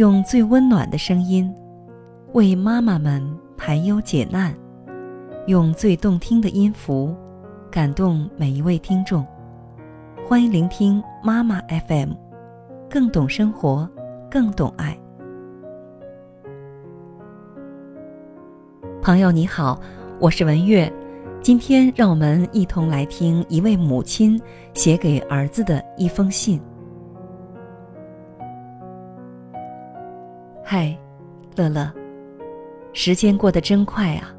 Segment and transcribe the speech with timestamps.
[0.00, 1.54] 用最温暖的声音，
[2.32, 3.22] 为妈妈们
[3.54, 4.50] 排忧解难，
[5.46, 7.14] 用最动听的音符，
[7.70, 9.26] 感动每一位听众。
[10.26, 12.12] 欢迎聆听妈妈 FM，
[12.88, 13.86] 更懂生活，
[14.30, 14.98] 更懂爱。
[19.02, 19.78] 朋友你好，
[20.18, 20.90] 我是文月，
[21.42, 24.40] 今天让我们一同来听一位母亲
[24.72, 26.58] 写给儿子的一封信。
[30.72, 30.96] 嗨，
[31.56, 31.92] 乐乐，
[32.92, 34.32] 时间过得真快啊！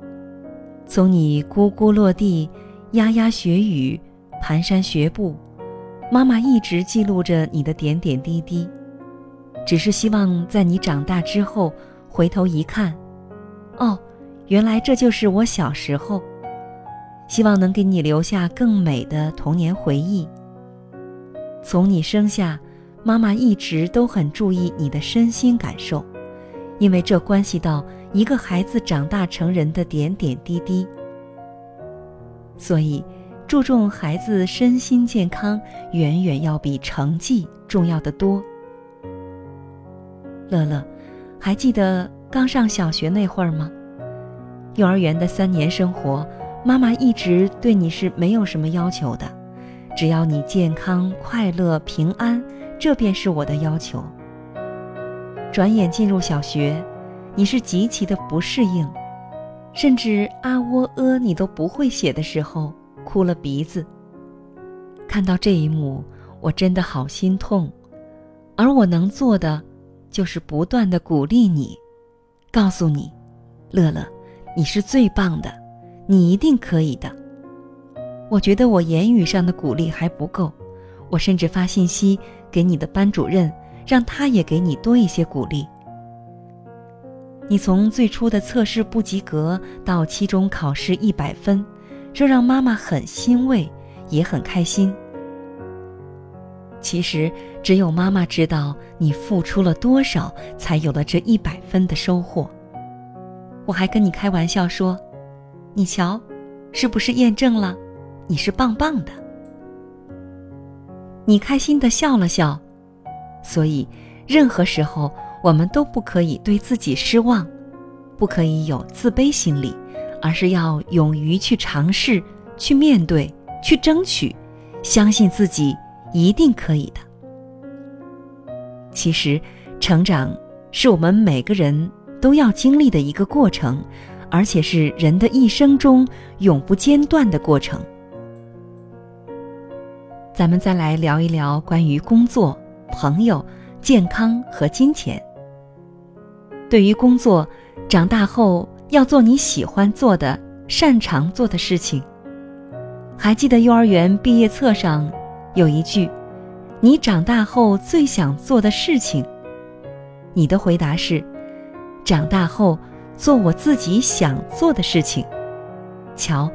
[0.86, 2.50] 从你呱呱落地、
[2.94, 4.00] 呀呀学语、
[4.42, 5.36] 蹒跚学步，
[6.10, 8.66] 妈妈一直记录着你的点点滴滴，
[9.68, 11.74] 只是希望在你长大之后
[12.08, 12.96] 回头一看，
[13.78, 14.00] 哦，
[14.48, 16.24] 原来这就是我小时候。
[17.28, 20.26] 希望能给你留下更美的童年回忆。
[21.62, 22.58] 从你生下，
[23.04, 26.02] 妈妈一直都很注意你的身心感受。
[26.82, 30.88] 因为这关系到一个孩子长大成人的点点滴滴，
[32.58, 33.06] 所以
[33.46, 35.62] 注重孩子身心健康，
[35.94, 38.42] 远远要比成绩重要的多。
[40.50, 40.84] 乐乐，
[41.40, 43.70] 还记得刚上小学那会儿吗？
[44.74, 46.28] 幼儿园的三年生活，
[46.66, 49.32] 妈妈一直对你是没有什么要求的，
[49.96, 52.44] 只要你健康、快乐、平安，
[52.80, 54.04] 这便是我的要求。
[55.52, 56.82] 转眼进入小学，
[57.36, 58.90] 你是极其的不适应，
[59.74, 63.86] 甚至啊喔呃你都不会写的时候，哭了鼻子。
[65.10, 66.02] 看到这一幕，
[66.40, 67.70] 我真的好心痛，
[68.56, 69.62] 而我能做的，
[70.10, 71.78] 就是不断的鼓励你，
[72.50, 73.12] 告诉你，
[73.72, 74.08] 乐乐，
[74.56, 75.52] 你是最棒的，
[76.08, 77.14] 你一定可以的。
[78.30, 80.50] 我觉得我言语上的鼓励还不够，
[81.10, 82.18] 我甚至发信息
[82.50, 83.52] 给你的班主任。
[83.86, 85.68] 让他也给你多一些鼓励。
[87.48, 91.64] 你从最初的测试不及格到期中考试一百分，
[92.14, 93.70] 这让妈妈很欣慰，
[94.10, 94.94] 也很开心。
[96.80, 97.32] 其实
[97.62, 102.50] 只有妈妈知道你付出了多少，才有了这一百分的收获。
[103.66, 104.98] 我还跟你开玩笑说
[105.76, 106.20] ：“你瞧，
[106.72, 107.78] 是不是验证了
[108.28, 109.12] 你是棒棒的？”
[111.26, 112.60] 你开心的笑了笑。
[113.44, 113.88] 所以，
[114.28, 115.12] 任何时候
[115.44, 117.46] 我们都不可以对自己失望，
[118.18, 119.76] 不可以有自卑心理，
[120.22, 122.22] 而是要勇于去尝试、
[122.56, 124.36] 去面对、去争取，
[124.84, 125.76] 相信自己
[126.14, 127.02] 一定可以的。
[128.92, 129.40] 其实，
[129.80, 130.36] 成长
[130.72, 131.90] 是我们每个人
[132.22, 133.84] 都要经历的一个过程，
[134.30, 137.82] 而且是人的一生中永不间断的过程。
[140.34, 142.58] 咱们再来聊一聊关于工作。
[142.92, 143.44] 朋友、
[143.82, 145.22] 健康和金钱。
[146.70, 147.48] 对于工作，
[147.90, 152.02] 长大后要做你喜欢做的、擅长做的事情。
[153.18, 155.12] 还记得幼儿园毕业册上
[155.54, 156.10] 有一句
[156.80, 159.26] ：“你长大后最想做的事情。”
[160.34, 161.24] 你的回答是
[162.06, 162.80] ：“长大后
[163.18, 165.26] 做我自己想做的事情。”
[166.16, 166.50] 瞧，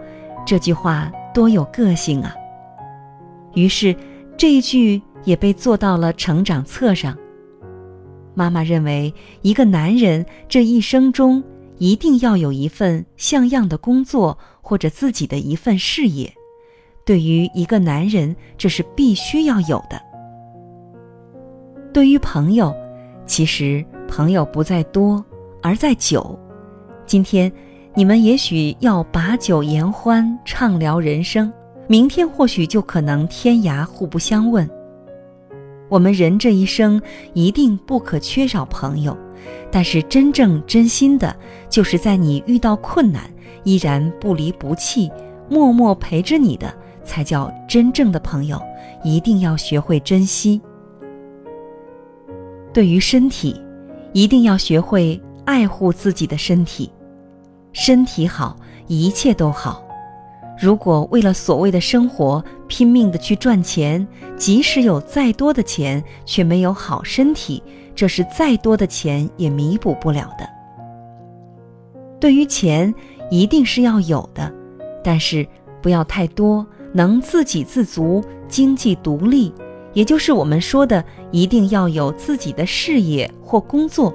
[0.47, 2.35] 这句话多有个性啊！
[3.55, 3.95] 于是
[4.37, 5.03] 这一句。
[5.27, 7.15] 也被做到了成长册上。
[8.35, 11.43] 妈妈认为，一个男人这一生中
[11.77, 16.33] 一定要有一份像样的工作或者自己的一份事业。
[17.05, 20.01] 对于一个男人，这是必须要有的。
[21.93, 22.75] 对于朋友，
[23.27, 25.25] 其实朋友不在多，
[25.63, 26.39] 而在久。
[27.07, 27.51] 今天，
[27.95, 31.51] 你们也许要把酒言欢，畅聊人生；
[31.89, 34.69] 明天或许就可能天涯互不相问。
[35.89, 37.01] 我们人这一生
[37.33, 39.17] 一定不可缺少朋友，
[39.71, 41.35] 但是真正真心的，
[41.69, 43.23] 就是在你遇到困难
[43.65, 45.11] 依然不离不弃、
[45.49, 46.73] 默默陪着你的，
[47.05, 48.61] 才叫真正的朋友。
[49.05, 50.61] 一定要学会珍惜。
[52.73, 53.61] 对于身体，
[54.13, 56.91] 一定要学会爱护自己的身体，
[57.73, 58.57] 身体好，
[58.89, 59.87] 一切都好。
[60.59, 67.63] 如果为了所谓的生活拼命的去赚钱，即使有再多的钱，却没有好身体，
[67.95, 70.49] 这是再多的钱也弥补不了的。
[72.19, 72.93] 对于钱，
[73.31, 74.53] 一定是要有的，
[75.03, 75.47] 但是
[75.83, 79.53] 不要太多，能自给自足、经济独立，
[79.93, 84.15] 也就是我们说的，一定要有自己的事业或工作。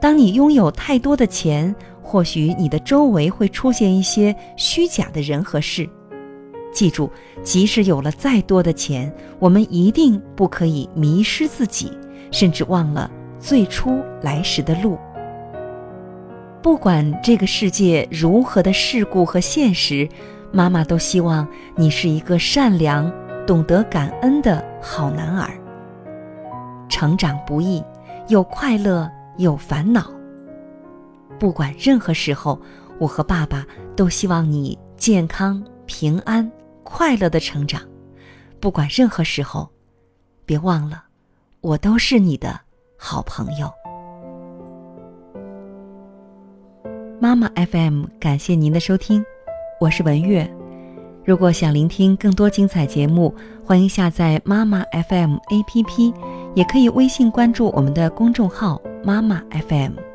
[0.00, 5.88] 当你拥有太多的钱，或许你的周围会出现一些虚假的人和事。
[6.74, 7.10] 记住，
[7.42, 11.90] 即使有了再多的钱，我们一定不可以迷失自己，
[12.30, 14.98] 甚至忘了最初来时的路。
[16.60, 20.08] 不管这个世界如何的世故和现实，
[20.50, 23.12] 妈妈都希望你是一个善良、
[23.46, 25.50] 懂得感恩的好男儿。
[26.88, 27.82] 成长不易，
[28.28, 30.10] 有快乐，有烦恼。
[31.38, 32.58] 不管任何时候，
[32.98, 36.50] 我和爸爸都希望你健康、平安、
[36.84, 37.82] 快乐的成长。
[38.60, 39.68] 不管任何时候，
[40.46, 41.02] 别忘了，
[41.60, 42.60] 我都是你的
[42.96, 43.70] 好朋友。
[47.20, 49.24] 妈妈 FM，感谢您的收听，
[49.80, 50.48] 我是文月。
[51.24, 53.34] 如果想聆听更多精彩节目，
[53.64, 56.14] 欢迎下载妈妈 FM APP，
[56.54, 60.13] 也可以微信关注我们的公众号妈妈 FM。